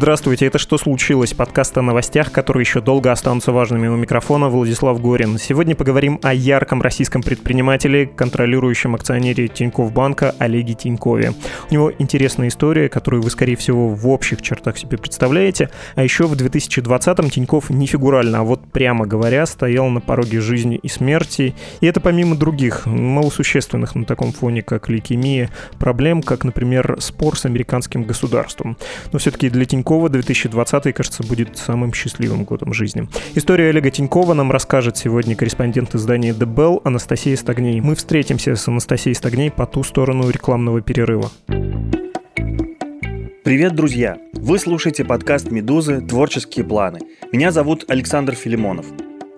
[0.00, 5.02] Здравствуйте, это «Что случилось?» Подкаст о новостях, которые еще долго останутся важными у микрофона Владислав
[5.02, 5.38] Горин.
[5.38, 11.34] Сегодня поговорим о ярком российском предпринимателе, контролирующем акционере Тинькофф Банка Олеге Тинькове.
[11.68, 15.68] У него интересная история, которую вы, скорее всего, в общих чертах себе представляете.
[15.96, 20.78] А еще в 2020-м Тинькофф не фигурально, а вот прямо говоря, стоял на пороге жизни
[20.80, 21.56] и смерти.
[21.80, 27.46] И это помимо других, малосущественных на таком фоне, как лейкемия, проблем, как, например, спор с
[27.46, 28.78] американским государством.
[29.10, 33.08] Но все-таки для Тинькофф Тинькова 2020, кажется, будет самым счастливым годом жизни.
[33.34, 37.80] Историю Олега Тинькова нам расскажет сегодня корреспондент издания The Bell Анастасия Стагней.
[37.80, 41.30] Мы встретимся с Анастасией Стагней по ту сторону рекламного перерыва.
[43.44, 44.18] Привет, друзья!
[44.34, 46.02] Вы слушаете подкаст «Медузы.
[46.02, 46.98] Творческие планы».
[47.32, 48.84] Меня зовут Александр Филимонов.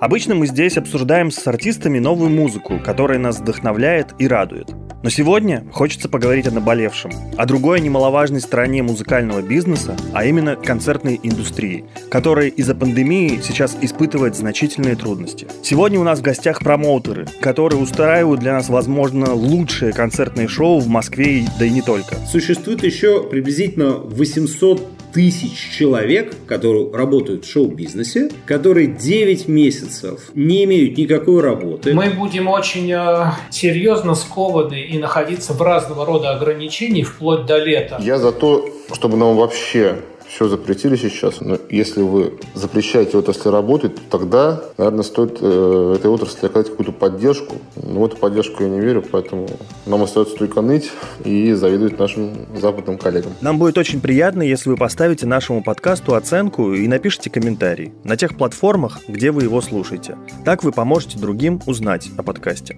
[0.00, 4.74] Обычно мы здесь обсуждаем с артистами новую музыку, которая нас вдохновляет и радует.
[5.02, 11.18] Но сегодня хочется поговорить о наболевшем, о другой немаловажной стороне музыкального бизнеса, а именно концертной
[11.22, 15.46] индустрии, которая из-за пандемии сейчас испытывает значительные трудности.
[15.62, 20.88] Сегодня у нас в гостях промоутеры, которые устраивают для нас, возможно, лучшие концертные шоу в
[20.88, 22.16] Москве, да и не только.
[22.30, 30.96] Существует еще приблизительно 800 тысяч человек, которые работают в шоу-бизнесе, которые 9 месяцев не имеют
[30.96, 31.94] никакой работы.
[31.94, 37.98] Мы будем очень э, серьезно скованы и находиться в разного рода ограничений вплоть до лета.
[38.00, 39.96] Я за то, чтобы нам вообще
[40.30, 46.08] все запретили сейчас, но если вы запрещаете отрасли работать, то тогда, наверное, стоит э, этой
[46.08, 47.56] отрасли оказать какую-то поддержку.
[47.76, 49.48] Но в эту поддержку я не верю, поэтому
[49.86, 50.90] нам остается только ныть
[51.24, 53.32] и завидовать нашим западным коллегам.
[53.40, 58.36] Нам будет очень приятно, если вы поставите нашему подкасту оценку и напишите комментарий на тех
[58.36, 60.16] платформах, где вы его слушаете.
[60.44, 62.76] Так вы поможете другим узнать о подкасте.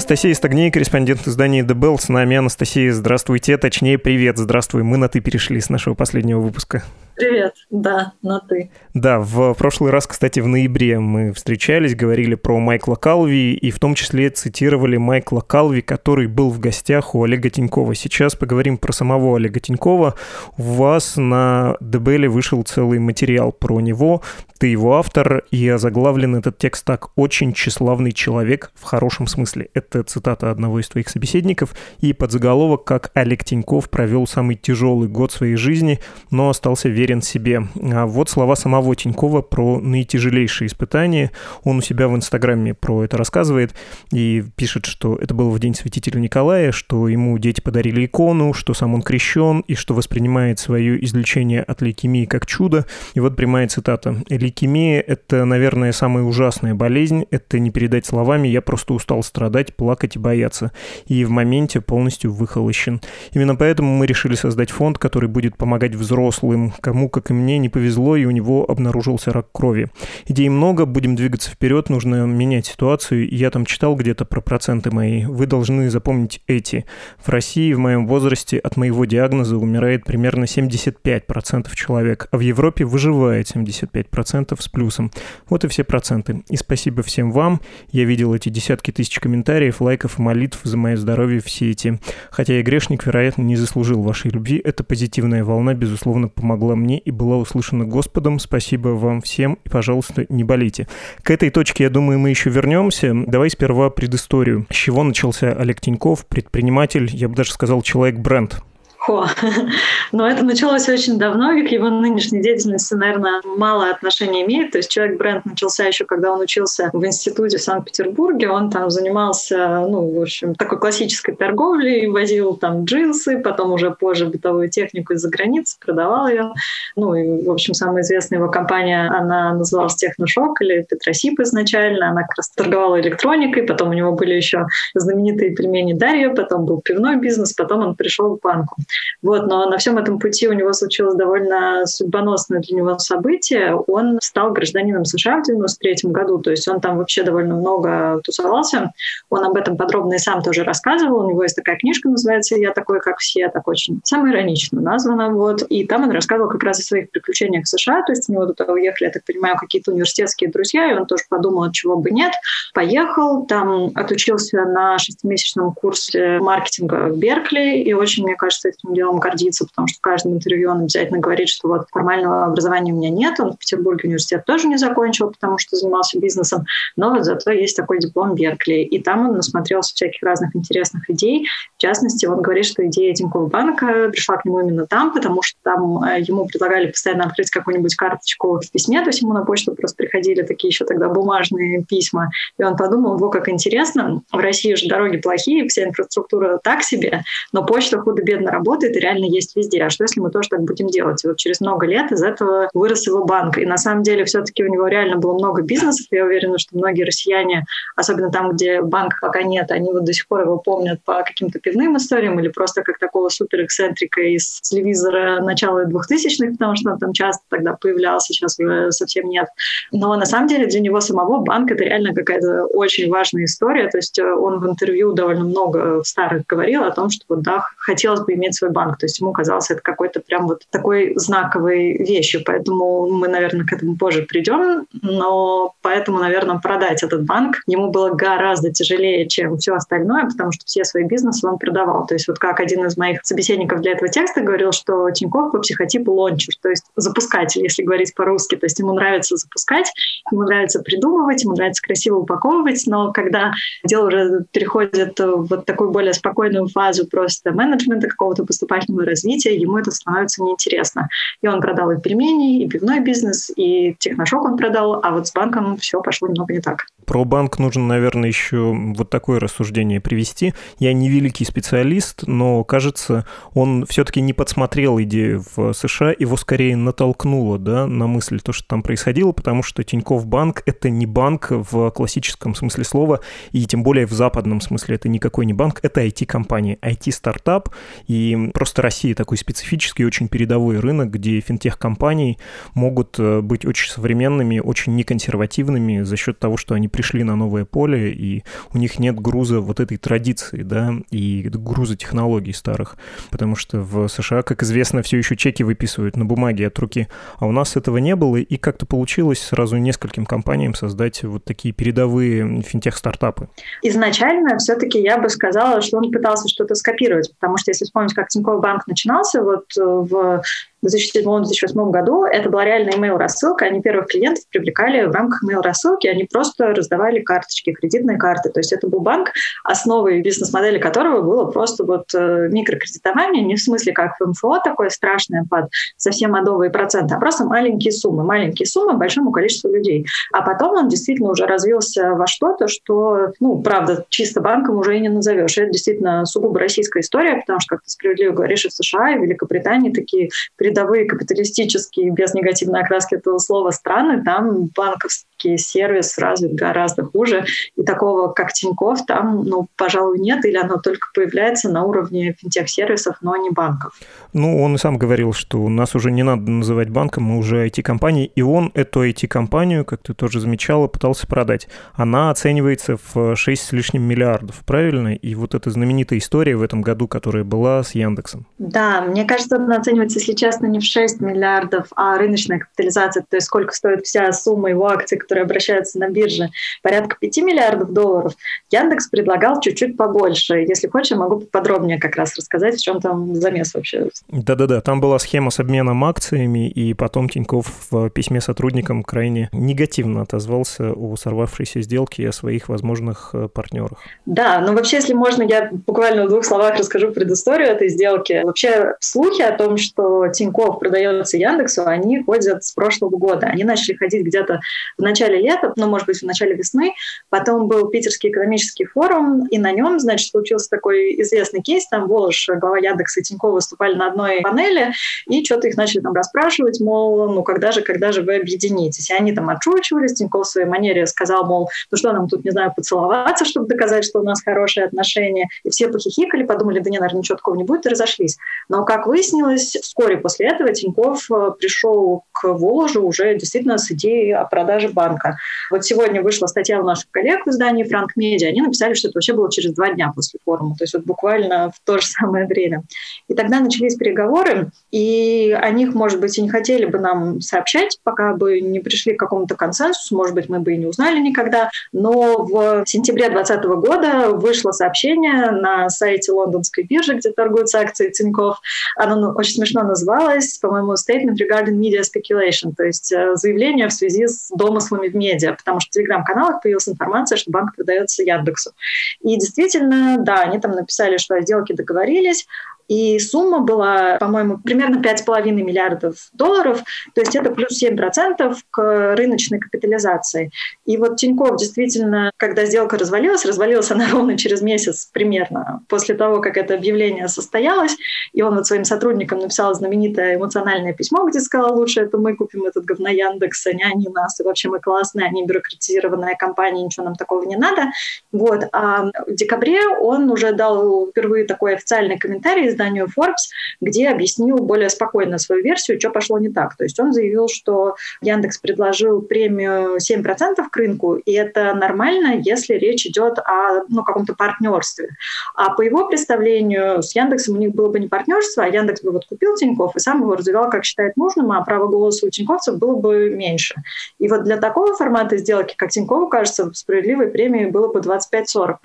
[0.00, 2.00] Анастасия Стагней, корреспондент издания The Bell.
[2.00, 3.58] С нами Анастасия, здравствуйте.
[3.58, 4.82] Точнее, привет, здравствуй.
[4.82, 6.82] Мы на «ты» перешли с нашего последнего выпуска.
[7.20, 8.70] Привет, да, на ты.
[8.94, 13.78] Да, в прошлый раз, кстати, в ноябре мы встречались, говорили про Майкла Калви, и в
[13.78, 17.94] том числе цитировали Майкла Калви, который был в гостях у Олега Тинькова.
[17.94, 20.14] Сейчас поговорим про самого Олега Тинькова.
[20.56, 24.22] У вас на ДБЛе вышел целый материал про него,
[24.58, 29.68] ты его автор, и озаглавлен этот текст так «Очень тщеславный человек» в хорошем смысле.
[29.74, 35.32] Это цитата одного из твоих собеседников, и подзаголовок «Как Олег Тиньков провел самый тяжелый год
[35.32, 36.00] своей жизни,
[36.30, 37.66] но остался верен уверен в себе.
[37.92, 41.30] А вот слова самого Тинькова про наитяжелейшие испытания.
[41.64, 43.74] Он у себя в Инстаграме про это рассказывает
[44.12, 48.74] и пишет, что это было в день святителя Николая, что ему дети подарили икону, что
[48.74, 52.86] сам он крещен и что воспринимает свое излечение от лейкемии как чудо.
[53.14, 54.16] И вот прямая цитата.
[54.28, 57.24] «Лейкемия– это, наверное, самая ужасная болезнь.
[57.30, 58.48] Это не передать словами.
[58.48, 60.70] Я просто устал страдать, плакать и бояться.
[61.06, 63.00] И в моменте полностью выхолощен.
[63.32, 67.68] Именно поэтому мы решили создать фонд, который будет помогать взрослым, кому как и мне, не
[67.68, 69.86] повезло, и у него обнаружился рак крови.
[70.26, 73.32] Идей много, будем двигаться вперед, нужно менять ситуацию.
[73.32, 75.24] Я там читал где-то про проценты мои.
[75.24, 76.84] Вы должны запомнить эти.
[77.24, 82.84] В России в моем возрасте от моего диагноза умирает примерно 75% человек, а в Европе
[82.84, 85.12] выживает 75% с плюсом.
[85.48, 86.42] Вот и все проценты.
[86.48, 87.60] И спасибо всем вам.
[87.92, 92.00] Я видел эти десятки тысяч комментариев, лайков и молитв за мое здоровье в сети.
[92.32, 94.60] Хотя я грешник, вероятно, не заслужил вашей любви.
[94.64, 98.38] Эта позитивная волна, безусловно, помогла мне и была услышана Господом.
[98.38, 100.88] Спасибо вам всем и, пожалуйста, не болейте.
[101.22, 103.14] К этой точке, я думаю, мы еще вернемся.
[103.26, 104.66] Давай сперва предысторию.
[104.70, 108.62] С чего начался Олег Тиньков, предприниматель, я бы даже сказал, человек-бренд?
[109.00, 109.26] Хо.
[110.12, 114.72] Но это началось очень давно, и к его нынешней деятельности, наверное, мало отношения имеет.
[114.72, 118.50] То есть человек-бренд начался еще, когда он учился в институте в Санкт-Петербурге.
[118.50, 124.26] Он там занимался, ну, в общем, такой классической торговлей, возил там джинсы, потом уже позже
[124.26, 126.52] бытовую технику из-за границы, продавал ее.
[126.94, 132.10] Ну, и, в общем, самая известная его компания, она называлась Техношок или Петросип изначально.
[132.10, 136.82] Она как раз торговала электроникой, потом у него были еще знаменитые пельмени Дарья, потом был
[136.82, 138.76] пивной бизнес, потом он пришел к банку.
[139.22, 143.74] Вот, но на всем этом пути у него случилось довольно судьбоносное для него событие.
[143.74, 148.92] Он стал гражданином США в 93 году, то есть он там вообще довольно много тусовался.
[149.28, 151.26] Он об этом подробно и сам тоже рассказывал.
[151.26, 155.30] У него есть такая книжка, называется «Я такой, как все», так очень самоиронично названа.
[155.30, 155.62] Вот.
[155.62, 158.46] И там он рассказывал как раз о своих приключениях в США, то есть у него
[158.46, 162.32] туда уехали, я так понимаю, какие-то университетские друзья, и он тоже подумал, чего бы нет.
[162.74, 169.18] Поехал, там отучился на шестимесячном курсе маркетинга в Беркли, и очень, мне кажется, этим делом
[169.18, 173.10] гордится, потому что в каждом интервью он обязательно говорит, что вот формального образования у меня
[173.10, 176.64] нет, он в Петербурге университет тоже не закончил, потому что занимался бизнесом,
[176.96, 178.82] но вот зато есть такой диплом Беркли.
[178.82, 181.46] И там он насмотрелся всяких разных интересных идей.
[181.80, 185.58] В частности, он говорит, что идея Тинькофф банка пришла к нему именно там, потому что
[185.62, 189.74] там э, ему предлагали постоянно открыть какую-нибудь карточку в письме, то есть ему на почту
[189.74, 192.32] просто приходили такие еще тогда бумажные письма.
[192.58, 197.22] И он подумал, во, как интересно, в России же дороги плохие, вся инфраструктура так себе,
[197.50, 199.82] но почта худо-бедно работает и реально есть везде.
[199.82, 201.24] А что, если мы тоже так будем делать?
[201.24, 203.56] И вот через много лет из этого вырос его банк.
[203.56, 206.08] И на самом деле все-таки у него реально было много бизнесов.
[206.10, 207.64] Я уверена, что многие россияне,
[207.96, 211.58] особенно там, где банка пока нет, они вот до сих пор его помнят по каким-то
[211.70, 217.12] пивным историям или просто как такого супер-эксцентрика из телевизора начала 2000-х, потому что он там
[217.12, 219.48] часто тогда появлялся, сейчас уже совсем нет.
[219.92, 223.88] Но на самом деле для него самого банк— это реально какая-то очень важная история.
[223.88, 227.64] То есть э, он в интервью довольно много старых говорил о том, что вот да,
[227.90, 228.98] хотелось бы иметь свой банк.
[228.98, 232.42] То есть ему казалось это какой-то прям вот такой знаковой вещью.
[232.44, 234.86] Поэтому мы, наверное, к этому позже придем.
[235.02, 240.64] Но поэтому, наверное, продать этот банк ему было гораздо тяжелее, чем все остальное, потому что
[240.66, 242.06] все свои бизнесы он продавал.
[242.06, 245.58] То есть вот как один из моих собеседников для этого текста говорил, что Тинькофф по
[245.58, 248.56] психотипу лончер, то есть запускатель, если говорить по-русски.
[248.56, 249.92] То есть ему нравится запускать,
[250.30, 253.52] ему нравится придумывать, ему нравится красиво упаковывать, но когда
[253.84, 259.78] дело уже переходит в вот такую более спокойную фазу просто менеджмента, какого-то поступательного развития, ему
[259.78, 261.08] это становится неинтересно.
[261.42, 265.32] И он продал и пельмени, и пивной бизнес, и техношок он продал, а вот с
[265.32, 266.86] банком все пошло немного не так.
[267.10, 270.54] Про банк нужно, наверное, еще вот такое рассуждение привести.
[270.78, 276.76] Я не великий специалист, но, кажется, он все-таки не подсмотрел идею в США, его скорее
[276.76, 281.48] натолкнуло да, на мысль то, что там происходило, потому что Тиньков банк— это не банк
[281.50, 283.20] в классическом смысле слова,
[283.50, 287.70] и тем более в западном смысле это никакой не банк, это IT-компания, IT-стартап,
[288.06, 292.38] и просто Россия такой специфический, очень передовой рынок, где финтех-компании
[292.74, 297.64] могут э, быть очень современными, очень неконсервативными за счет того, что они пришли на новое
[297.64, 298.44] поле, и
[298.74, 302.96] у них нет груза вот этой традиции, да, и груза технологий старых,
[303.30, 307.08] потому что в США, как известно, все еще чеки выписывают на бумаге от руки,
[307.38, 311.72] а у нас этого не было, и как-то получилось сразу нескольким компаниям создать вот такие
[311.72, 313.48] передовые финтех-стартапы.
[313.82, 318.28] Изначально все-таки я бы сказала, что он пытался что-то скопировать, потому что если вспомнить, как
[318.28, 320.42] Тинькофф банк начинался вот э,
[320.82, 323.66] в 2007-2008 году это была реальная email-рассылка.
[323.66, 326.06] Они первых клиентов привлекали в рамках email-рассылки.
[326.06, 328.50] Они просто раздавали карточки, кредитные карты.
[328.50, 329.32] То есть это был банк,
[329.64, 334.88] основой бизнес-модели которого было просто вот э, микрокредитование, не в смысле как в МФО такое
[334.88, 335.66] страшное под
[335.96, 338.24] совсем адовые проценты, а просто маленькие суммы.
[338.24, 340.06] Маленькие суммы большому количеству людей.
[340.32, 345.00] А потом он действительно уже развился во что-то, что, ну, правда, чисто банком уже и
[345.00, 345.58] не назовешь.
[345.58, 349.18] Это действительно сугубо российская история, потому что, как ты справедливо говоришь, и в США, и
[349.18, 350.30] в Великобритании такие
[350.70, 357.44] передовые капиталистические, без негативной окраски этого слова, страны, там банковский сервис развит гораздо хуже.
[357.76, 363.16] И такого, как Тиньков, там, ну, пожалуй, нет, или оно только появляется на уровне финтех-сервисов,
[363.20, 363.98] но не банков.
[364.32, 368.26] Ну, он и сам говорил, что нас уже не надо называть банком, мы уже IT-компания,
[368.26, 371.68] и он эту IT-компанию, как ты тоже замечала, пытался продать.
[371.94, 375.14] Она оценивается в 6 с лишним миллиардов, правильно?
[375.14, 378.46] И вот эта знаменитая история в этом году, которая была с Яндексом.
[378.58, 383.36] Да, мне кажется, она оценивается, если честно, не в 6 миллиардов, а рыночная капитализация, то
[383.36, 386.50] есть сколько стоит вся сумма его акций, которые обращаются на бирже,
[386.82, 388.34] порядка 5 миллиардов долларов.
[388.70, 390.56] Яндекс предлагал чуть-чуть побольше.
[390.56, 394.08] Если хочешь, я могу подробнее как раз рассказать, в чем там замес вообще.
[394.28, 400.22] Да-да-да, там была схема с обменом акциями, и потом Тиньков в письме сотрудникам крайне негативно
[400.22, 403.98] отозвался о сорвавшейся сделке и о своих возможных э, партнерах.
[404.26, 408.42] Да, ну вообще, если можно, я буквально в двух словах расскажу предысторию этой сделки.
[408.44, 413.46] Вообще, слухи о том, что Тиньков продается Яндексу, они ходят с прошлого года.
[413.46, 414.60] Они начали ходить где-то
[414.96, 416.94] в начале лета, ну, может быть, в начале весны.
[417.28, 421.86] Потом был Питерский экономический форум, и на нем, значит, случился такой известный кейс.
[421.88, 424.92] Там Волош, глава Яндекса и Тинькова выступали на одной панели,
[425.28, 429.10] и что-то их начали там расспрашивать, мол, ну, когда же, когда же вы объединитесь?
[429.10, 432.50] И они там отшучивались, Тиньков в своей манере сказал, мол, ну что нам тут, не
[432.50, 435.48] знаю, поцеловаться, чтобы доказать, что у нас хорошие отношения.
[435.64, 438.38] И все похихикали, подумали, да не, наверное, ничего такого не будет, и разошлись.
[438.68, 443.90] Но, как выяснилось, вскоре после после этого Тиньков э, пришел к Воложу уже действительно с
[443.90, 445.36] идеей о продаже банка.
[445.70, 448.48] Вот сегодня вышла статья у наших коллег в издании «Франк Медиа».
[448.48, 451.70] Они написали, что это вообще было через два дня после форума, то есть вот буквально
[451.70, 452.84] в то же самое время.
[453.28, 457.98] И тогда начались переговоры, и о них, может быть, и не хотели бы нам сообщать,
[458.02, 461.70] пока бы не пришли к какому-то консенсусу, может быть, мы бы и не узнали никогда.
[461.92, 468.56] Но в сентябре 2020 года вышло сообщение на сайте лондонской биржи, где торгуются акции Тинькофф.
[468.96, 469.82] Оно очень смешно
[470.30, 475.16] называлось, по-моему, Statement regarding media speculation, то есть э, заявление в связи с домыслами в
[475.16, 478.72] медиа, потому что в телеграм-каналах появилась информация, что банк продается Яндексу.
[479.20, 482.46] И действительно, да, они там написали, что о сделке договорились,
[482.90, 486.82] и сумма была, по-моему, примерно 5,5 миллиардов долларов,
[487.14, 490.50] то есть это плюс 7% к рыночной капитализации.
[490.86, 496.40] И вот Тиньков действительно, когда сделка развалилась, развалилась она ровно через месяц примерно после того,
[496.40, 497.96] как это объявление состоялось,
[498.32, 502.64] и он вот своим сотрудникам написал знаменитое эмоциональное письмо, где сказал, лучше это мы купим
[502.64, 507.04] этот говно Яндекс, а не они нас, и вообще мы классные, они бюрократизированная компания, ничего
[507.04, 507.84] нам такого не надо.
[508.32, 508.64] Вот.
[508.72, 514.88] А в декабре он уже дал впервые такой официальный комментарий изданию Forbes, где объяснил более
[514.88, 516.76] спокойно свою версию, что пошло не так.
[516.76, 520.22] То есть он заявил, что Яндекс предложил премию 7%
[520.70, 525.10] к рынку, и это нормально, если речь идет о ну, каком-то партнерстве.
[525.54, 529.12] А по его представлению, с Яндексом у них было бы не партнерство, а Яндекс бы
[529.12, 532.78] вот купил Тиньков и сам его развивал, как считает нужным, а право голоса у тиньковцев
[532.78, 533.74] было бы меньше.
[534.18, 538.76] И вот для такого формата сделки, как Тинькову, кажется, справедливой премией было бы 25-40%,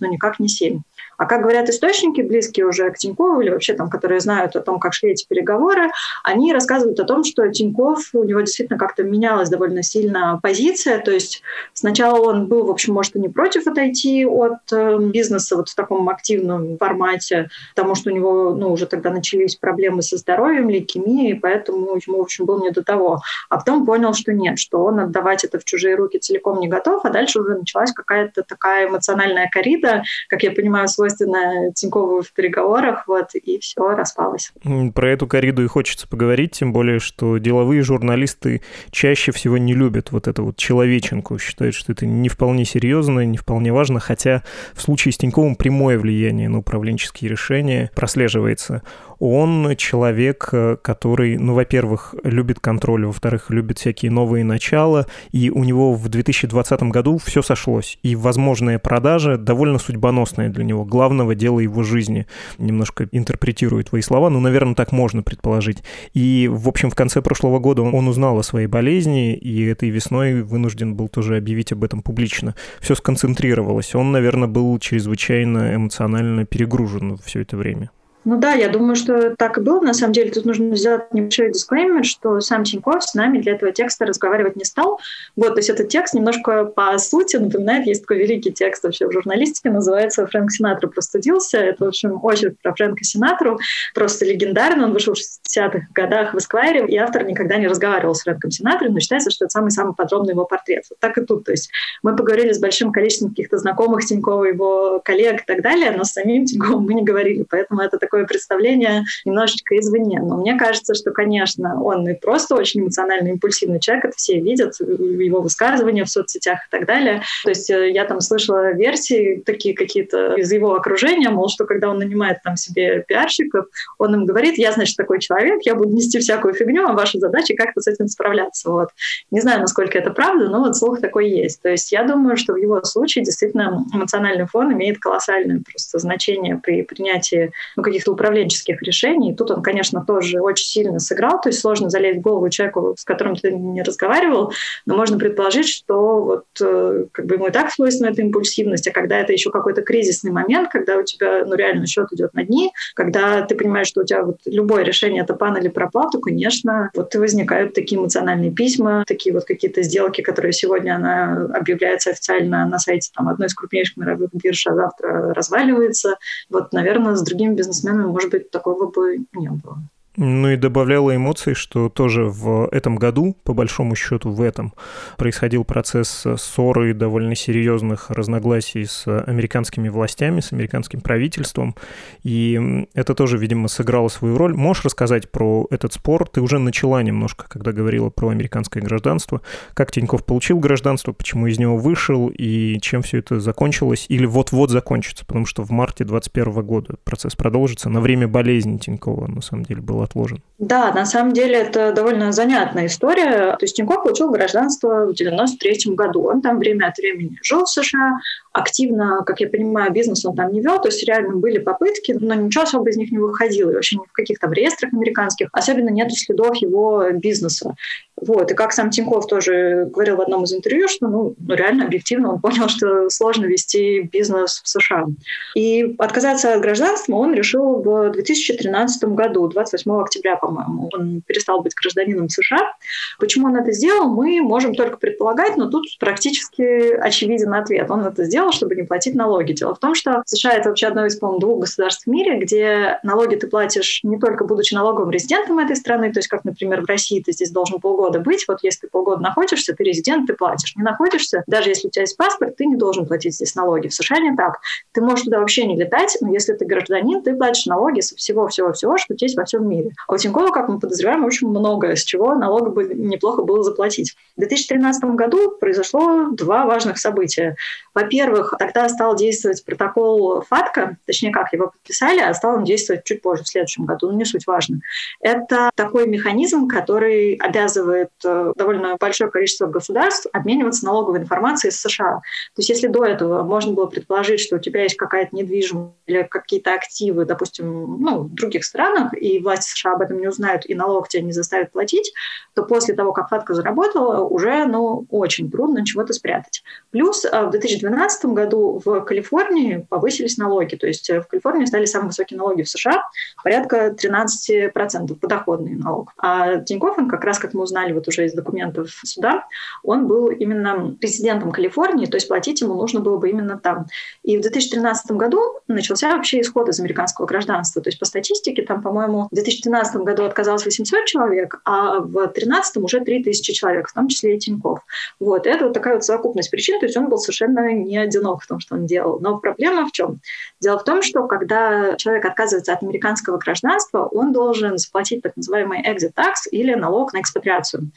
[0.00, 0.80] но никак не 7%.
[1.18, 4.78] А как говорят источники, близкие уже к Тинькову или вообще там, которые знают о том,
[4.78, 5.90] как шли эти переговоры,
[6.22, 11.00] они рассказывают о том, что Тиньков, у него действительно как-то менялась довольно сильно позиция.
[11.00, 15.56] То есть сначала он был, в общем, может, и не против отойти от э, бизнеса
[15.56, 20.16] вот в таком активном формате, потому что у него ну, уже тогда начались проблемы со
[20.18, 23.20] здоровьем, лейкемией, поэтому ему, в общем, было не до того.
[23.48, 27.04] А потом понял, что нет, что он отдавать это в чужие руки целиком не готов,
[27.04, 32.32] а дальше уже началась какая-то такая эмоциональная коррида, как я понимаю, свой свойственно Тинькову в
[32.32, 34.52] переговорах, вот, и все распалось.
[34.94, 40.12] Про эту корриду и хочется поговорить, тем более, что деловые журналисты чаще всего не любят
[40.12, 44.42] вот эту вот человеченку, считают, что это не вполне серьезно, не вполне важно, хотя
[44.74, 48.82] в случае с Тиньковым прямое влияние на управленческие решения прослеживается
[49.18, 55.64] он человек, э, который, ну, во-первых, любит контроль, во-вторых, любит всякие новые начала, и у
[55.64, 61.60] него в 2020 году все сошлось, и возможная продажа довольно судьбоносная для него, главного дела
[61.60, 62.26] его жизни.
[62.58, 65.82] Немножко интерпретирую твои слова, но, наверное, так можно предположить.
[66.14, 70.42] И, в общем, в конце прошлого года он узнал о своей болезни, и этой весной
[70.42, 72.54] вынужден был тоже объявить об этом публично.
[72.80, 73.94] Все сконцентрировалось.
[73.94, 77.90] Он, наверное, был чрезвычайно эмоционально перегружен все это время.
[78.28, 79.80] Ну да, я думаю, что так и было.
[79.80, 83.72] На самом деле тут нужно сделать небольшой дисклеймер, что сам Тиньков с нами для этого
[83.72, 85.00] текста разговаривать не стал.
[85.34, 89.12] Вот, то есть этот текст немножко по сути напоминает, есть такой великий текст вообще в
[89.12, 91.56] журналистике, называется «Фрэнк Синатра простудился».
[91.56, 93.58] Это, в общем, очерк про Фрэнка Синатру,
[93.94, 94.84] просто легендарный.
[94.84, 98.90] Он вышел в 60-х годах в Эсквайре, и автор никогда не разговаривал с Фрэнком Синатрой,
[98.90, 100.84] но считается, что это самый-самый подробный его портрет.
[100.90, 101.44] Вот так и тут.
[101.44, 101.70] То есть
[102.02, 106.12] мы поговорили с большим количеством каких-то знакомых Тинькова, его коллег и так далее, но с
[106.12, 107.46] самим Тиньковым мы не говорили.
[107.48, 110.20] Поэтому это такой такое представление немножечко извне.
[110.20, 114.74] Но мне кажется, что, конечно, он и просто очень эмоциональный, импульсивный человек, это все видят,
[114.80, 117.22] его высказывания в соцсетях и так далее.
[117.44, 121.90] То есть э, я там слышала версии такие какие-то из его окружения, мол, что когда
[121.90, 123.66] он нанимает там себе пиарщиков,
[123.98, 127.54] он им говорит, я, значит, такой человек, я буду нести всякую фигню, а ваша задача
[127.54, 128.70] как-то с этим справляться.
[128.70, 128.88] Вот.
[129.30, 131.62] Не знаю, насколько это правда, но вот слух такой есть.
[131.62, 136.56] То есть я думаю, что в его случае действительно эмоциональный фон имеет колоссальное просто значение
[136.56, 139.32] при принятии ну, каких-то каких-то управленческих решений.
[139.32, 142.94] И тут он, конечно, тоже очень сильно сыграл, то есть сложно залезть в голову человеку,
[142.96, 144.52] с которым ты не разговаривал,
[144.86, 148.92] но можно предположить, что вот э, как бы ему и так свойственна эта импульсивность, а
[148.92, 152.70] когда это еще какой-то кризисный момент, когда у тебя ну, реально счет идет на дни,
[152.94, 156.90] когда ты понимаешь, что у тебя вот любое решение это пан или пропал, то, конечно,
[156.94, 162.64] вот и возникают такие эмоциональные письма, такие вот какие-то сделки, которые сегодня она объявляется официально
[162.66, 166.14] на сайте там, одной из крупнейших мировых бирж, а завтра разваливается.
[166.48, 169.78] Вот, наверное, с другими бизнесменами может быть, такого бы не было.
[170.20, 174.74] Ну и добавляло эмоций, что тоже в этом году, по большому счету в этом,
[175.16, 181.76] происходил процесс ссоры довольно серьезных разногласий с американскими властями, с американским правительством.
[182.24, 184.56] И это тоже, видимо, сыграло свою роль.
[184.56, 186.28] Можешь рассказать про этот спор?
[186.28, 189.40] Ты уже начала немножко, когда говорила про американское гражданство.
[189.72, 194.70] Как Тиньков получил гражданство, почему из него вышел и чем все это закончилось или вот-вот
[194.70, 195.24] закончится?
[195.24, 199.80] Потому что в марте 2021 года процесс продолжится на время болезни Тинькова, на самом деле,
[199.80, 200.40] была отложен.
[200.58, 203.56] Да, на самом деле это довольно занятная история.
[203.56, 206.24] То есть Тинькофф получил гражданство в 93 году.
[206.24, 208.18] Он там время от времени жил в США,
[208.52, 212.34] активно, как я понимаю, бизнес он там не вел, то есть реально были попытки, но
[212.34, 213.70] ничего особо из них не выходило.
[213.70, 217.76] И вообще ни в каких там реестрах американских особенно нет следов его бизнеса.
[218.20, 218.50] Вот.
[218.50, 222.32] И как сам Тиньков тоже говорил в одном из интервью, что ну, ну, реально объективно
[222.32, 225.06] он понял, что сложно вести бизнес в США.
[225.54, 230.90] И отказаться от гражданства он решил в 2013 году, 28 октября, по-моему.
[230.92, 232.74] Он перестал быть гражданином США.
[233.18, 237.90] Почему он это сделал, мы можем только предполагать, но тут практически очевиден ответ.
[237.90, 239.52] Он это сделал, чтобы не платить налоги.
[239.52, 242.98] Дело в том, что США это вообще одно из, по-моему, двух государств в мире, где
[243.02, 246.86] налоги ты платишь не только будучи налоговым резидентом этой страны, то есть как, например, в
[246.86, 250.74] России ты здесь должен полгода быть, вот если ты полгода находишься, ты резидент, ты платишь.
[250.76, 253.88] Не находишься, даже если у тебя есть паспорт, ты не должен платить здесь налоги.
[253.88, 254.60] В США не так.
[254.92, 258.96] Ты можешь туда вообще не летать, но если ты гражданин, ты платишь налоги со всего-всего-всего,
[258.98, 259.77] что есть во всем мире.
[260.06, 264.16] А у Тинькова, как мы подозреваем, очень многое, с чего налога бы неплохо было заплатить.
[264.36, 267.56] В 2013 году произошло два важных события.
[267.94, 273.22] Во-первых, тогда стал действовать протокол ФАТКА, точнее как, его подписали, а стал он действовать чуть
[273.22, 274.80] позже, в следующем году, но не суть важно.
[275.20, 282.20] Это такой механизм, который обязывает э, довольно большое количество государств обмениваться налоговой информацией с США.
[282.54, 286.22] То есть если до этого можно было предположить, что у тебя есть какая-то недвижимость или
[286.22, 290.74] какие-то активы, допустим, ну, в других странах, и власти США об этом не узнают, и
[290.74, 292.12] налог тебя не заставят платить,
[292.54, 296.62] то после того, как ФАТКА заработала, уже ну, очень трудно чего-то спрятать.
[296.90, 300.76] Плюс э, в 2012 году в Калифорнии повысились налоги.
[300.76, 303.02] То есть э, в Калифорнии стали самые высокие налоги в США,
[303.42, 306.12] порядка 13% подоходный налог.
[306.18, 309.44] А Тинькофф, он как раз, как мы узнали вот уже из документов суда,
[309.82, 313.86] он был именно президентом Калифорнии, то есть платить ему нужно было бы именно там.
[314.22, 317.82] И в 2013 году начался вообще исход из американского гражданства.
[317.82, 322.76] То есть по статистике там, по-моему, в 2013 году отказалось 800 человек, а в 2013
[322.78, 324.80] уже 3000 человек, в том числе и Тинькофф.
[325.20, 325.46] Вот.
[325.46, 328.60] Это вот такая вот совокупность причин, то есть он был совершенно не одинок в том,
[328.60, 329.18] что он делал.
[329.20, 330.20] Но проблема в чем?
[330.60, 335.82] Дело в том, что когда человек отказывается от американского гражданства, он должен заплатить так называемый
[335.82, 337.90] exit tax или налог на экспатриацию.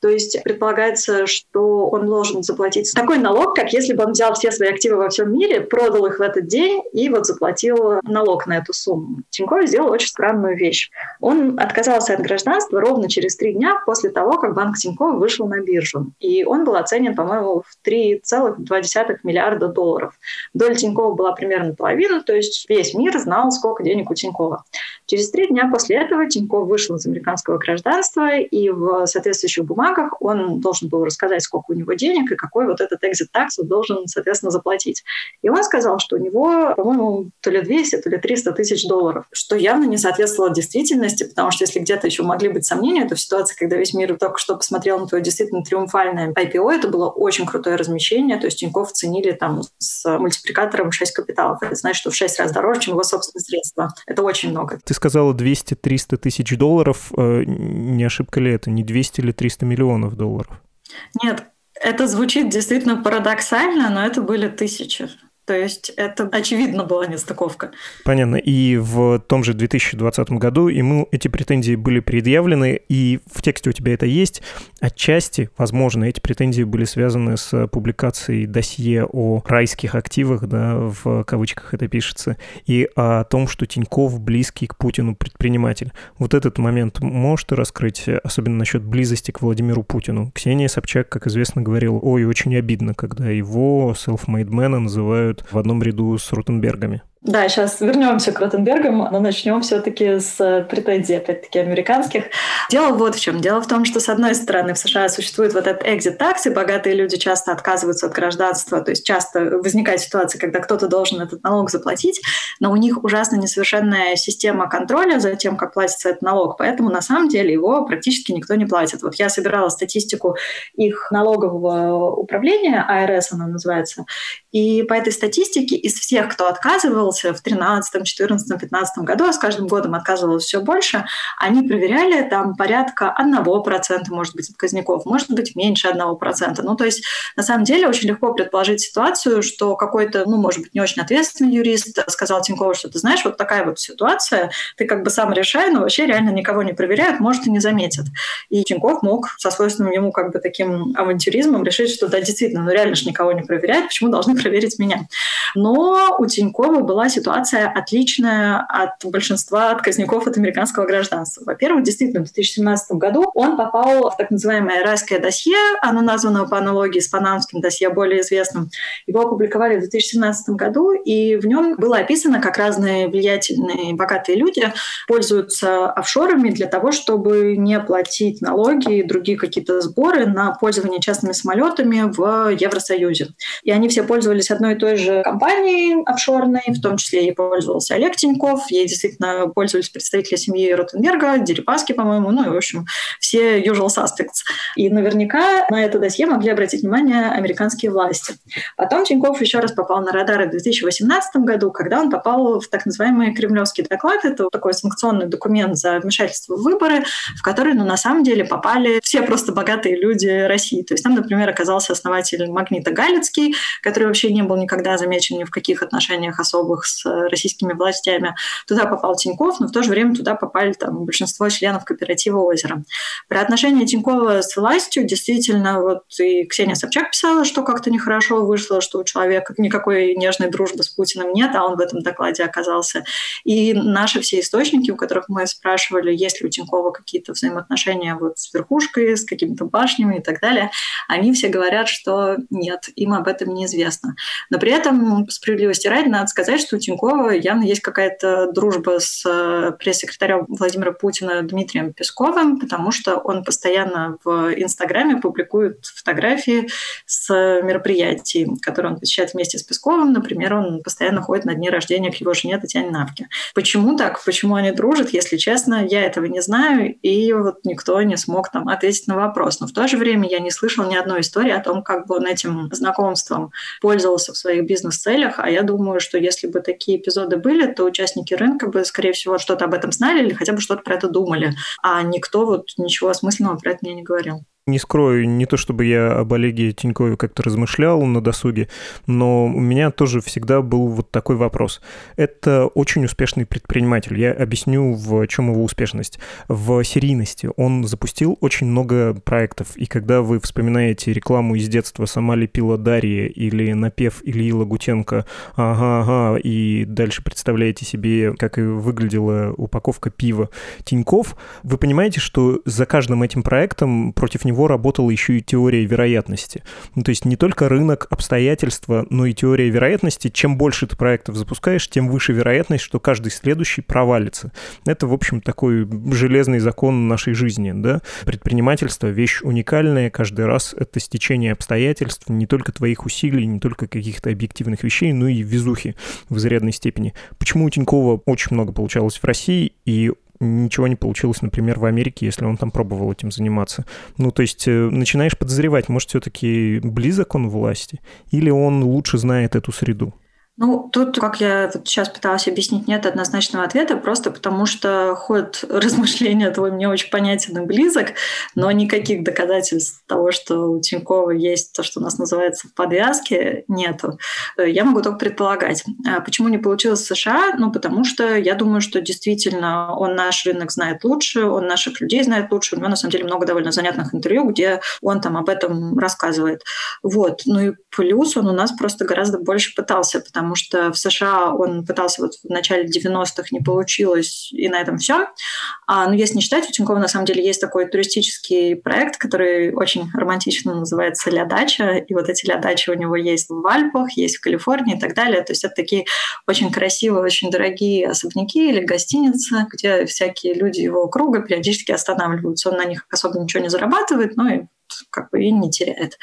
[0.00, 4.52] То есть предполагается, что он должен заплатить такой налог, как если бы он взял все
[4.52, 8.58] свои активы во всем мире, продал их в этот день и вот заплатил налог на
[8.58, 9.22] эту сумму.
[9.30, 10.90] Тинькофф сделал очень странную вещь.
[11.20, 15.60] Он отказался от гражданства ровно через три дня после того, как банк Тинькофф вышел на
[15.60, 16.12] биржу.
[16.20, 20.14] И он был оценен, по-моему, в 3,2 миллиарда долларов.
[20.54, 24.64] Доля Тинькова была примерно половина, то есть весь мир знал, сколько денег у Тинькова.
[25.08, 30.60] Через три дня после этого Тиньков вышел из американского гражданства, и в соответствующих бумагах он
[30.60, 34.06] должен был рассказать, сколько у него денег и какой вот этот exit tax он должен,
[34.06, 35.04] соответственно, заплатить.
[35.40, 39.24] И он сказал, что у него, по-моему, то ли 200, то ли 300 тысяч долларов,
[39.32, 43.20] что явно не соответствовало действительности, потому что если где-то еще могли быть сомнения, то в
[43.20, 47.46] ситуации, когда весь мир только что посмотрел на твое действительно триумфальное IPO, это было очень
[47.46, 51.62] крутое размещение, то есть Тинькофф ценили там с мультипликатором 6 капиталов.
[51.62, 53.94] Это значит, что в 6 раз дороже, чем его собственные средства.
[54.06, 54.78] Это очень много.
[54.84, 57.10] Ты сказала 200-300 тысяч долларов.
[57.16, 58.70] Э, не ошибка ли это?
[58.70, 59.78] Не 200 или 300 миллионов?
[59.78, 60.62] миллионов долларов.
[61.22, 65.08] Нет, это звучит действительно парадоксально, но это были тысячи.
[65.48, 67.70] То есть это, очевидно, была нестыковка.
[68.04, 68.36] Понятно.
[68.36, 73.72] И в том же 2020 году ему эти претензии были предъявлены, и в тексте у
[73.72, 74.42] тебя это есть.
[74.78, 81.72] Отчасти, возможно, эти претензии были связаны с публикацией досье о райских активах, да, в кавычках
[81.72, 85.94] это пишется, и о том, что Тиньков близкий к Путину предприниматель.
[86.18, 90.30] Вот этот момент можешь ты раскрыть, особенно насчет близости к Владимиру Путину?
[90.34, 94.76] Ксения Собчак, как известно, говорила, ой, очень обидно, когда его self-made man
[95.50, 97.02] в одном ряду с Ротенбергами.
[97.20, 102.26] Да, сейчас вернемся к Ротенбергам, но начнем все-таки с э, претензий, опять-таки, американских.
[102.70, 103.40] Дело вот в чем.
[103.40, 106.50] Дело в том, что, с одной стороны, в США существует вот этот exit tax, и
[106.50, 111.42] богатые люди часто отказываются от гражданства, то есть часто возникает ситуация, когда кто-то должен этот
[111.42, 112.20] налог заплатить,
[112.60, 117.02] но у них ужасно несовершенная система контроля за тем, как платится этот налог, поэтому на
[117.02, 119.02] самом деле его практически никто не платит.
[119.02, 120.36] Вот я собирала статистику
[120.74, 124.04] их налогового управления, АРС она называется,
[124.52, 129.32] и по этой статистике из всех, кто отказывал, отказывался в 13, 14, 15 году, а
[129.32, 131.04] с каждым годом отказывалось все больше,
[131.38, 136.60] они проверяли там порядка 1%, может быть, отказников, может быть, меньше 1%.
[136.62, 137.04] Ну, то есть,
[137.36, 141.52] на самом деле, очень легко предположить ситуацию, что какой-то, ну, может быть, не очень ответственный
[141.52, 145.70] юрист сказал Тинькову, что ты знаешь, вот такая вот ситуация, ты как бы сам решай,
[145.70, 148.06] но вообще реально никого не проверяют, может, и не заметят.
[148.50, 152.70] И Тиньков мог со свойственным ему как бы таким авантюризмом решить, что да, действительно, ну
[152.70, 155.06] реально же никого не проверяют, почему должны проверить меня?
[155.54, 161.44] Но у Тинькова была была ситуация отличная от большинства отказников от американского гражданства.
[161.46, 166.58] Во-первых, действительно, в 2017 году он попал в так называемое райское досье, оно названо по
[166.58, 168.70] аналогии с панамским досье, более известным.
[169.06, 174.72] Его опубликовали в 2017 году, и в нем было описано, как разные влиятельные богатые люди
[175.06, 181.32] пользуются офшорами для того, чтобы не платить налоги и другие какие-то сборы на пользование частными
[181.32, 183.28] самолетами в Евросоюзе.
[183.62, 187.94] И они все пользовались одной и той же компанией офшорной, в том числе ей пользовался
[187.94, 192.86] Олег Тиньков, ей действительно пользовались представители семьи Ротенберга, Дерипаски, по-моему, ну и, в общем,
[193.20, 194.44] все usual suspects.
[194.76, 198.34] И наверняка на это досье могли обратить внимание американские власти.
[198.76, 202.86] Потом Тиньков еще раз попал на радары в 2018 году, когда он попал в так
[202.86, 204.24] называемый кремлевский доклад.
[204.24, 207.04] Это такой санкционный документ за вмешательство в выборы,
[207.36, 210.82] в который, ну, на самом деле попали все просто богатые люди России.
[210.82, 215.44] То есть там, например, оказался основатель Магнита Галицкий, который вообще не был никогда замечен ни
[215.44, 218.34] в каких отношениях особых с российскими властями.
[218.66, 222.82] Туда попал Тиньков, но в то же время туда попали там большинство членов кооператива «Озеро».
[223.28, 228.80] Про отношения Тинькова с властью действительно вот и Ксения Собчак писала, что как-то нехорошо вышло,
[228.80, 233.04] что у человека никакой нежной дружбы с Путиным нет, а он в этом докладе оказался.
[233.44, 238.38] И наши все источники, у которых мы спрашивали, есть ли у Тинькова какие-то взаимоотношения вот
[238.38, 240.70] с верхушкой, с какими-то башнями и так далее,
[241.08, 244.14] они все говорят, что нет, им об этом неизвестно.
[244.50, 249.24] Но при этом, справедливости ради, надо сказать, что у Тинькова явно есть какая-то дружба с
[249.26, 256.68] э, пресс-секретарем Владимира Путина Дмитрием Песковым, потому что он постоянно в Инстаграме публикует фотографии
[257.06, 257.28] с
[257.62, 260.12] мероприятий, которые он посещает вместе с Песковым.
[260.12, 263.28] Например, он постоянно ходит на дни рождения к его жене Татьяне Навке.
[263.54, 264.22] Почему так?
[264.24, 265.10] Почему они дружат?
[265.10, 269.60] Если честно, я этого не знаю, и вот никто не смог там ответить на вопрос.
[269.60, 272.16] Но в то же время я не слышал ни одной истории о том, как бы
[272.16, 277.36] он этим знакомством пользовался в своих бизнес-целях, а я думаю, что если бы такие эпизоды
[277.36, 280.82] были, то участники рынка бы, скорее всего, что-то об этом знали или хотя бы что-то
[280.82, 284.44] про это думали, а никто вот ничего осмысленного про это мне не говорил.
[284.68, 288.68] Не скрою, не то чтобы я об Олеге Тинькове как-то размышлял на досуге,
[289.06, 291.80] но у меня тоже всегда был вот такой вопрос.
[292.16, 294.20] Это очень успешный предприниматель.
[294.20, 296.18] Я объясню, в чем его успешность.
[296.48, 297.48] В серийности.
[297.56, 303.26] Он запустил очень много проектов, и когда вы вспоминаете рекламу из детства «Сама лепила Дарья»
[303.26, 305.24] или напев Ильи Лагутенко
[305.56, 310.50] «Ага-ага», и дальше представляете себе, как и выглядела упаковка пива
[310.84, 315.84] Тиньков, вы понимаете, что за каждым этим проектом против него него работала еще и теория
[315.84, 316.64] вероятности.
[316.96, 320.28] Ну, то есть не только рынок, обстоятельства, но и теория вероятности.
[320.28, 324.52] Чем больше ты проектов запускаешь, тем выше вероятность, что каждый следующий провалится.
[324.84, 327.72] Это, в общем, такой железный закон нашей жизни.
[327.72, 328.02] Да?
[328.24, 330.10] Предпринимательство— вещь уникальная.
[330.10, 335.28] Каждый раз это стечение обстоятельств, не только твоих усилий, не только каких-то объективных вещей, но
[335.28, 335.94] и везухи
[336.28, 337.14] в изрядной степени.
[337.38, 342.26] Почему у Тинькова очень много получалось в России, и ничего не получилось, например, в Америке,
[342.26, 343.84] если он там пробовал этим заниматься.
[344.16, 349.56] Ну, то есть э, начинаешь подозревать, может, все-таки близок он власти, или он лучше знает
[349.56, 350.14] эту среду.
[350.60, 355.64] Ну, тут, как я вот сейчас пыталась объяснить, нет однозначного ответа, просто потому что ход
[355.70, 358.14] размышления твой мне очень понятен и близок,
[358.56, 363.64] но никаких доказательств того, что у Тинькова есть то, что у нас называется в подвязке,
[363.68, 364.18] нету.
[364.56, 365.84] Я могу только предполагать.
[366.04, 367.54] А почему не получилось в США?
[367.56, 372.24] Ну, потому что я думаю, что действительно он наш рынок знает лучше, он наших людей
[372.24, 372.74] знает лучше.
[372.74, 376.64] У него, на самом деле, много довольно занятных интервью, где он там об этом рассказывает.
[377.04, 377.42] Вот.
[377.46, 381.52] Ну и плюс он у нас просто гораздо больше пытался, потому потому что в США
[381.52, 385.28] он пытался вот в начале 90-х, не получилось, и на этом все.
[385.86, 389.74] А, но если не считать, у Тинькова на самом деле есть такой туристический проект, который
[389.74, 394.12] очень романтично называется «Ля дача», и вот эти «Ля дачи» у него есть в Альпах,
[394.12, 395.42] есть в Калифорнии и так далее.
[395.42, 396.06] То есть это такие
[396.46, 402.70] очень красивые, очень дорогие особняки или гостиницы, где всякие люди его круга периодически останавливаются.
[402.70, 404.60] Он на них особо ничего не зарабатывает, но и
[405.10, 406.18] как бы и не теряет.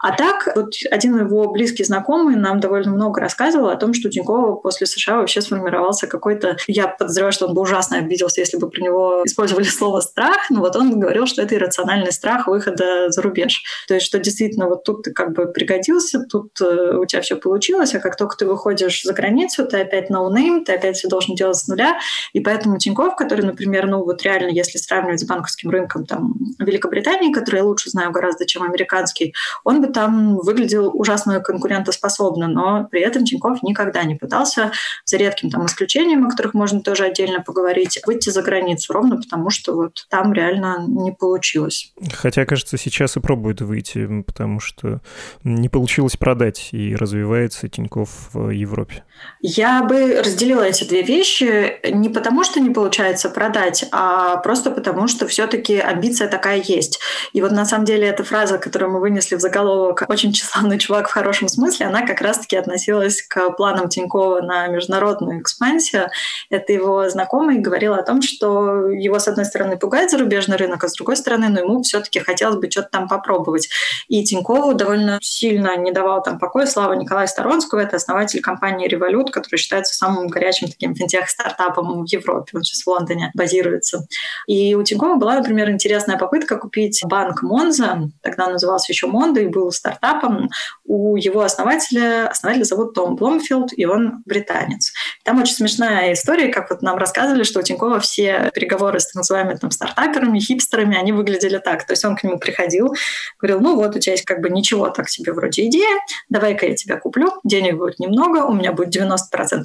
[0.00, 4.10] А так, вот один его близкий знакомый нам довольно много рассказывал о том, что у
[4.10, 6.56] Тинькова после США вообще сформировался какой-то...
[6.66, 10.60] Я подозреваю, что он бы ужасно обиделся, если бы про него использовали слово «страх», но
[10.60, 13.62] вот он говорил, что это иррациональный страх выхода за рубеж.
[13.88, 17.36] То есть, что действительно вот тут ты как бы пригодился, тут э, у тебя все
[17.36, 21.08] получилось, а как только ты выходишь за границу, ты опять no name, ты опять все
[21.08, 21.98] должен делать с нуля,
[22.32, 27.32] и поэтому Тиньков, который, например, ну вот реально, если сравнивать с банковским рынком там Великобритании,
[27.32, 32.88] который я лучше знаю, знаю гораздо, чем американский, он бы там выглядел ужасно конкурентоспособно, но
[32.90, 34.72] при этом Тиньков никогда не пытался,
[35.04, 39.50] за редким там исключением, о которых можно тоже отдельно поговорить, выйти за границу, ровно потому
[39.50, 41.92] что вот там реально не получилось.
[42.12, 45.00] Хотя, кажется, сейчас и пробует выйти, потому что
[45.44, 49.04] не получилось продать, и развивается Тиньков в Европе.
[49.40, 55.08] Я бы разделила эти две вещи не потому, что не получается продать, а просто потому,
[55.08, 57.00] что все-таки амбиция такая есть.
[57.32, 61.08] И вот на самом деле эта фраза, которую мы вынесли в заголовок «Очень тщеславный чувак
[61.08, 66.08] в хорошем смысле», она как раз-таки относилась к планам Тинькова на международную экспансию.
[66.50, 70.88] Это его знакомый говорил о том, что его, с одной стороны, пугает зарубежный рынок, а
[70.88, 73.68] с другой стороны, ну, ему все-таки хотелось бы что-то там попробовать.
[74.08, 79.30] И Тинькову довольно сильно не давал там покоя Слава Николая Сторонского, это основатель компании «Револют»,
[79.30, 82.52] который считается самым горячим таким финтех-стартапом в Европе.
[82.54, 84.06] Он сейчас в Лондоне базируется.
[84.46, 87.85] И у Тинькова была, например, интересная попытка купить банк Монза,
[88.22, 90.50] тогда он назывался еще Монда и был стартапом.
[90.84, 94.92] У его основателя, основателя зовут Том Бломфилд, и он британец.
[95.24, 99.16] Там очень смешная история, как вот нам рассказывали, что у Тинькова все переговоры с так
[99.16, 101.86] называемыми там, стартаперами, хипстерами, они выглядели так.
[101.86, 102.94] То есть он к нему приходил,
[103.40, 106.74] говорил, ну вот у тебя есть как бы ничего так себе вроде идея, давай-ка я
[106.74, 109.16] тебя куплю, денег будет немного, у меня будет 90%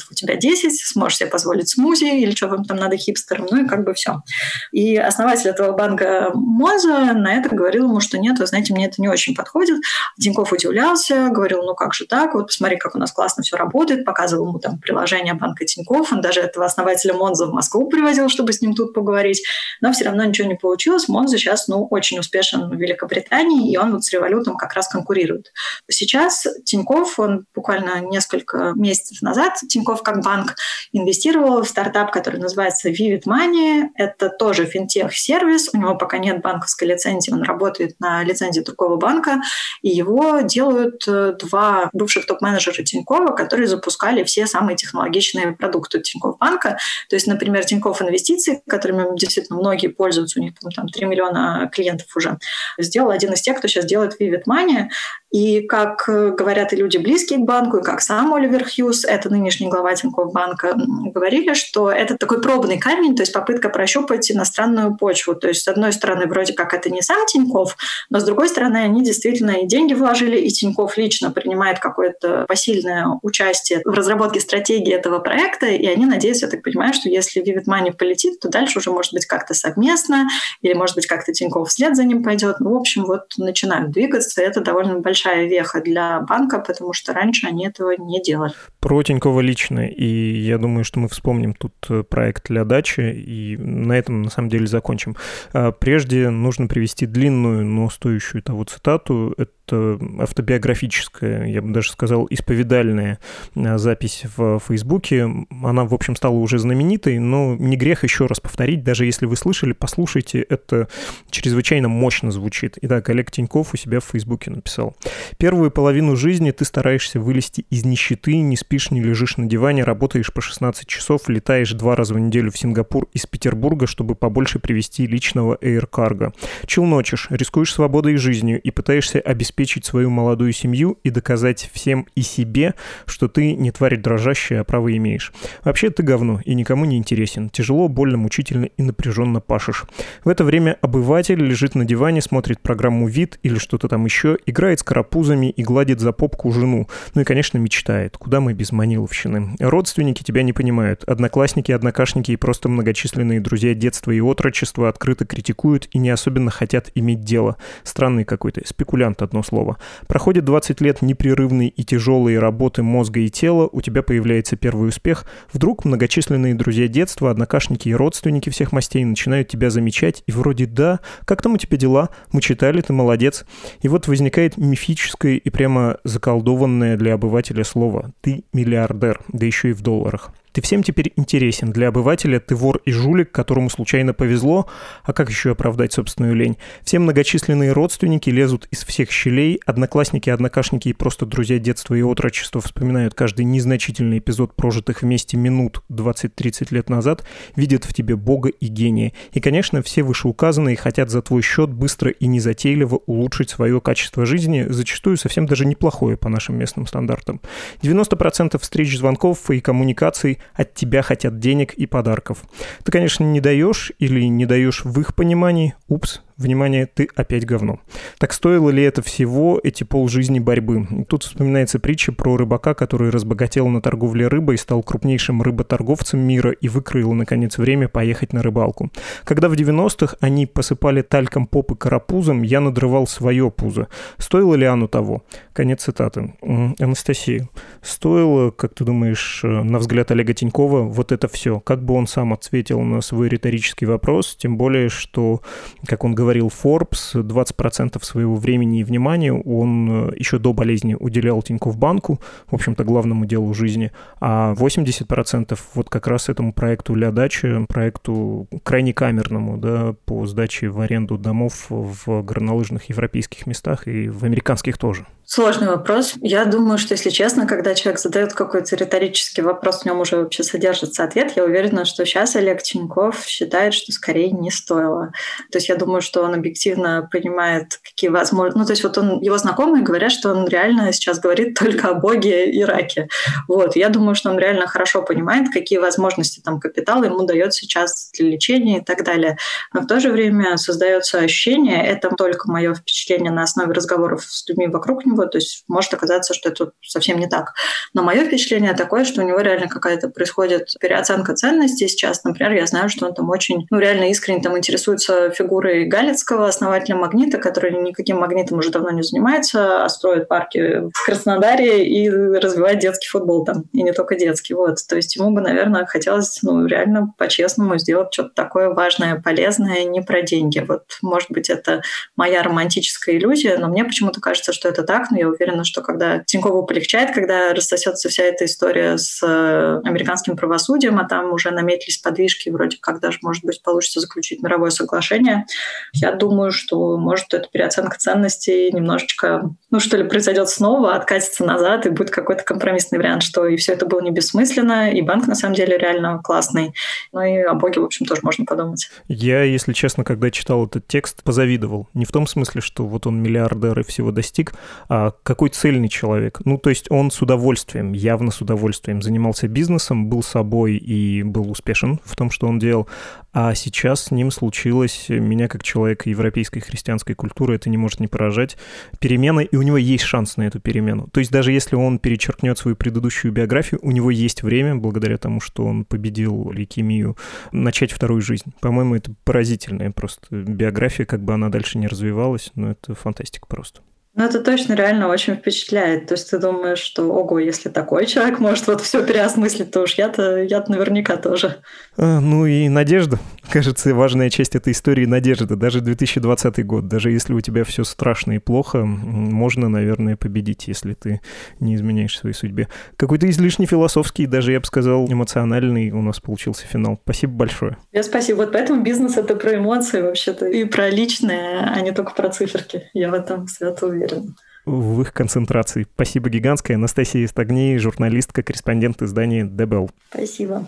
[0.09, 3.67] у тебя 10, сможешь себе позволить смузи или что вам там надо хипстерам, ну и
[3.67, 4.21] как бы все.
[4.71, 9.01] И основатель этого банка Моза на это говорил ему, что нет, вы знаете, мне это
[9.01, 9.79] не очень подходит.
[10.19, 14.05] Тиньков удивлялся, говорил, ну как же так, вот посмотри, как у нас классно все работает,
[14.05, 18.53] показывал ему там приложение банка Тиньков, он даже этого основателя Монза в Москву привозил, чтобы
[18.53, 19.43] с ним тут поговорить,
[19.81, 21.07] но все равно ничего не получилось.
[21.07, 25.51] Монза сейчас, ну, очень успешен в Великобритании, и он вот с револютом как раз конкурирует.
[25.89, 30.55] Сейчас Тиньков, он буквально несколько месяцев назад, Тиньков как банк
[30.91, 33.89] инвестировал в стартап, который называется Vivid Money.
[33.95, 39.41] Это тоже финтех-сервис, у него пока нет банковской лицензии, он работает на лицензии другого банка,
[39.81, 46.37] и его делают э, два бывших топ-менеджера Тинькова, которые запускали все самые технологичные продукты Тинькофф
[46.37, 46.77] банка.
[47.09, 52.07] То есть, например, Тинькофф инвестиции, которыми действительно многие пользуются, у них там 3 миллиона клиентов
[52.15, 52.37] уже,
[52.77, 54.89] сделал один из тех, кто сейчас делает Vivid Money.
[55.31, 59.29] И как э, говорят и люди близкие к банку, и как сам Оливер Хьюз, это
[59.29, 64.97] нынешний глава Тинькофф банка, говорили, что это такой пробный камень, то есть попытка прощупать иностранную
[64.97, 65.33] почву.
[65.33, 67.77] То есть, с одной стороны, вроде как это не сам Тинькофф,
[68.09, 73.07] но с другой стороны, они действительно и деньги вложили, и Тинькофф лично принимает какое-то посильное
[73.21, 77.67] участие в разработке стратегии этого проекта, и они надеются, я так понимаю, что если Vivid
[77.69, 80.27] Money полетит, то дальше уже может быть как-то совместно,
[80.61, 82.57] или может быть как-то Тинькофф вслед за ним пойдет.
[82.59, 87.13] Ну, в общем, вот начинают двигаться, это довольно большая большая веха для банка, потому что
[87.13, 88.53] раньше они этого не делали.
[88.79, 93.57] Про Тинькова лично, и я думаю, что мы вспомним тут э, проект для дачи, и
[93.57, 95.15] на этом на самом деле закончим.
[95.53, 99.33] А, прежде нужно привести длинную, но стоящую того цитату.
[99.37, 103.19] Это автобиографическая, я бы даже сказал, исповедальная
[103.55, 105.29] а, запись в Фейсбуке.
[105.63, 109.35] Она, в общем, стала уже знаменитой, но не грех еще раз повторить, даже если вы
[109.35, 110.87] слышали, послушайте, это
[111.29, 112.77] чрезвычайно мощно звучит.
[112.81, 114.95] Итак, Олег Тиньков у себя в Фейсбуке написал.
[115.37, 120.33] Первую половину жизни ты стараешься вылезти из нищеты, не спишь, не лежишь на диване, работаешь
[120.33, 125.07] по 16 часов, летаешь два раза в неделю в Сингапур из Петербурга, чтобы побольше привезти
[125.07, 126.33] личного Air Cargo.
[126.65, 129.50] Челночишь, рискуешь свободой и жизнью и пытаешься обеспечить
[129.85, 132.73] свою молодую семью и доказать всем и себе,
[133.05, 135.33] что ты не тварь дрожащая, а право имеешь.
[135.63, 137.49] Вообще ты говно и никому не интересен.
[137.49, 139.85] Тяжело, больно, мучительно и напряженно пашешь.
[140.23, 144.79] В это время обыватель лежит на диване, смотрит программу «Вид» или что-то там еще, играет
[144.79, 146.87] с карапузами и гладит за попку жену.
[147.13, 148.17] Ну и, конечно, мечтает.
[148.17, 149.55] Куда мы без Маниловщины?
[149.59, 151.03] Родственники тебя не понимают.
[151.03, 156.91] Одноклассники, однокашники и просто многочисленные друзья детства и отрочества открыто критикуют и не особенно хотят
[156.95, 157.57] иметь дело.
[157.83, 158.61] Странный какой-то.
[158.65, 159.77] Спекулянт, одно слово.
[160.07, 165.25] Проходит 20 лет непрерывной и тяжелой работы мозга и тела, у тебя появляется первый успех.
[165.53, 170.99] Вдруг многочисленные друзья детства, однокашники и родственники всех мастей начинают тебя замечать, и вроде да,
[171.25, 172.09] как там у тебя дела?
[172.33, 173.45] Мы читали, ты молодец.
[173.81, 179.69] И вот возникает миф мифическое и прямо заколдованное для обывателя слово «ты миллиардер», да еще
[179.69, 180.31] и в долларах.
[180.53, 181.71] Ты всем теперь интересен.
[181.71, 184.67] Для обывателя ты вор и жулик, которому случайно повезло.
[185.03, 186.57] А как еще оправдать собственную лень?
[186.83, 189.61] Все многочисленные родственники лезут из всех щелей.
[189.65, 195.83] Одноклассники, однокашники и просто друзья детства и отрочества вспоминают каждый незначительный эпизод прожитых вместе минут
[195.89, 197.23] 20-30 лет назад,
[197.55, 199.13] видят в тебе бога и гения.
[199.31, 204.65] И, конечно, все вышеуказанные хотят за твой счет быстро и незатейливо улучшить свое качество жизни,
[204.67, 207.39] зачастую совсем даже неплохое по нашим местным стандартам.
[207.81, 212.43] 90% встреч, звонков и коммуникаций от тебя хотят денег и подарков.
[212.83, 217.79] Ты, конечно, не даешь или не даешь в их понимании, упс, Внимание, ты опять говно.
[218.17, 220.87] Так стоило ли это всего, эти полжизни борьбы?
[221.07, 226.67] Тут вспоминается притча про рыбака, который разбогател на торговле рыбой, стал крупнейшим рыботорговцем мира и
[226.67, 228.89] выкроил, наконец, время поехать на рыбалку.
[229.23, 233.87] Когда в 90-х они посыпали тальком попы карапузом, я надрывал свое пузо.
[234.17, 235.23] Стоило ли оно того?
[235.53, 236.33] Конец цитаты.
[236.79, 237.49] Анастасия,
[237.83, 241.59] стоило, как ты думаешь, э, на взгляд Олега Тинькова, вот это все?
[241.59, 244.35] Как бы он сам ответил на свой риторический вопрос?
[244.35, 245.41] Тем более, что,
[245.85, 251.41] как он говорил Forbes, 20% своего времени и внимания он э, еще до болезни уделял
[251.41, 253.91] Тинькофф банку, в общем-то, главному делу жизни,
[254.21, 260.69] а 80% вот как раз этому проекту «Ля Дача», проекту крайне камерному, да, по сдаче
[260.69, 265.05] в аренду домов в горнолыжных европейских местах и в американских тоже.
[265.33, 266.15] Сложный вопрос.
[266.19, 270.43] Я думаю, что, если честно, когда человек задает какой-то риторический вопрос, в нем уже вообще
[270.43, 275.13] содержится ответ, я уверена, что сейчас Олег Тиньков считает, что скорее не стоило.
[275.49, 278.59] То есть я думаю, что он объективно понимает, какие возможности...
[278.59, 281.93] Ну, то есть вот он, его знакомые говорят, что он реально сейчас говорит только о
[281.93, 283.07] Боге и раке.
[283.47, 283.77] Вот.
[283.77, 288.31] Я думаю, что он реально хорошо понимает, какие возможности там капитала ему дает сейчас для
[288.31, 289.37] лечения и так далее.
[289.73, 294.45] Но в то же время создается ощущение, это только мое впечатление на основе разговоров с
[294.49, 297.53] людьми вокруг него, то есть может оказаться, что это совсем не так.
[297.93, 302.23] Но мое впечатление такое, что у него реально какая-то происходит переоценка ценностей сейчас.
[302.23, 306.95] Например, я знаю, что он там очень, ну, реально искренне там интересуется фигурой Галицкого, основателя
[306.95, 312.79] «Магнита», который никаким магнитом уже давно не занимается, а строит парки в Краснодаре и развивает
[312.79, 314.53] детский футбол там, и не только детский.
[314.53, 314.77] Вот.
[314.87, 320.01] То есть ему бы, наверное, хотелось, ну, реально по-честному сделать что-то такое важное, полезное, не
[320.01, 320.59] про деньги.
[320.59, 321.81] Вот, может быть, это
[322.15, 326.19] моя романтическая иллюзия, но мне почему-то кажется, что это так, но я уверена, что когда
[326.19, 331.97] Тинькову полегчает, когда рассосется вся эта история с э, американским правосудием, а там уже наметились
[331.97, 335.45] подвижки, вроде как даже, может быть, получится заключить мировое соглашение,
[335.93, 341.85] я думаю, что, может, эта переоценка ценностей немножечко, ну, что ли, произойдет снова, откатится назад,
[341.85, 345.35] и будет какой-то компромиссный вариант, что и все это было не бессмысленно, и банк, на
[345.35, 346.73] самом деле, реально классный.
[347.11, 348.89] Ну и о Боге, в общем, тоже можно подумать.
[349.07, 351.87] Я, если честно, когда читал этот текст, позавидовал.
[351.93, 354.53] Не в том смысле, что вот он миллиардер и всего достиг,
[354.89, 356.39] а какой цельный человек.
[356.45, 361.49] Ну, то есть он с удовольствием, явно с удовольствием занимался бизнесом, был собой и был
[361.49, 362.87] успешен в том, что он делал.
[363.33, 368.07] А сейчас с ним случилось, меня как человека европейской христианской культуры это не может не
[368.07, 368.57] поражать,
[368.99, 371.07] перемена, и у него есть шанс на эту перемену.
[371.13, 375.39] То есть даже если он перечеркнет свою предыдущую биографию, у него есть время, благодаря тому,
[375.39, 377.17] что он победил лейкемию,
[377.53, 378.53] начать вторую жизнь.
[378.59, 383.81] По-моему, это поразительная просто биография, как бы она дальше не развивалась, но это фантастика просто.
[384.13, 386.07] Ну, это точно реально очень впечатляет.
[386.07, 389.93] То есть ты думаешь, что, ого, если такой человек может вот все переосмыслить, то уж
[389.93, 391.57] я-то я наверняка тоже.
[391.97, 393.19] А, ну и надежда.
[393.49, 395.55] Кажется, важная часть этой истории— надежда.
[395.55, 400.93] Даже 2020 год, даже если у тебя все страшно и плохо, можно, наверное, победить, если
[400.93, 401.21] ты
[401.59, 402.67] не изменяешь своей судьбе.
[402.97, 406.99] Какой-то излишне философский, даже, я бы сказал, эмоциональный у нас получился финал.
[407.03, 407.77] Спасибо большое.
[407.93, 408.37] Я спасибо.
[408.37, 412.89] Вот поэтому бизнес— это про эмоции вообще-то и про личное, а не только про циферки.
[412.93, 414.35] Я в этом свято уверена уверен.
[414.65, 415.87] В их концентрации.
[415.95, 416.77] Спасибо гигантское.
[416.77, 419.89] Анастасия Стагней, журналистка, корреспондент издания «Дебел».
[420.11, 420.67] Спасибо.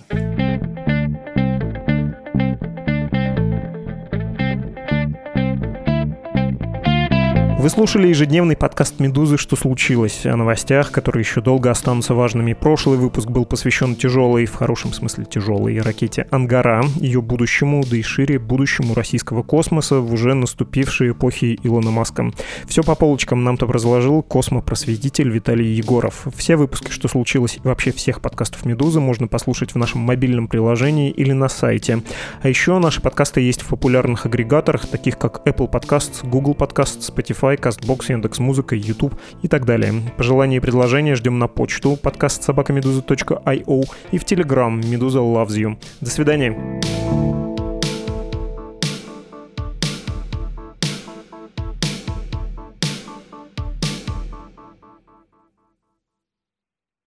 [7.64, 9.38] Вы слушали ежедневный подкаст «Медузы.
[9.38, 12.52] Что случилось?» о новостях, которые еще долго останутся важными.
[12.52, 18.02] Прошлый выпуск был посвящен тяжелой, в хорошем смысле тяжелой, ракете «Ангара», ее будущему, да и
[18.02, 22.34] шире будущему российского космоса в уже наступившей эпохе Илона Маска.
[22.68, 26.28] Все по полочкам нам-то разложил космопросветитель Виталий Егоров.
[26.36, 31.12] Все выпуски «Что случилось?» и вообще всех подкастов «Медузы» можно послушать в нашем мобильном приложении
[31.12, 32.04] или на сайте.
[32.42, 37.53] А еще наши подкасты есть в популярных агрегаторах, таких как Apple Podcasts, Google Podcasts, Spotify,
[37.54, 39.94] Spotify, CastBox, Яндекс.Музыка, YouTube и так далее.
[40.18, 45.78] Пожелания и предложения ждем на почту подкаст собакамедуза.io и в Telegram Медуза Loves You.
[46.02, 47.43] До свидания.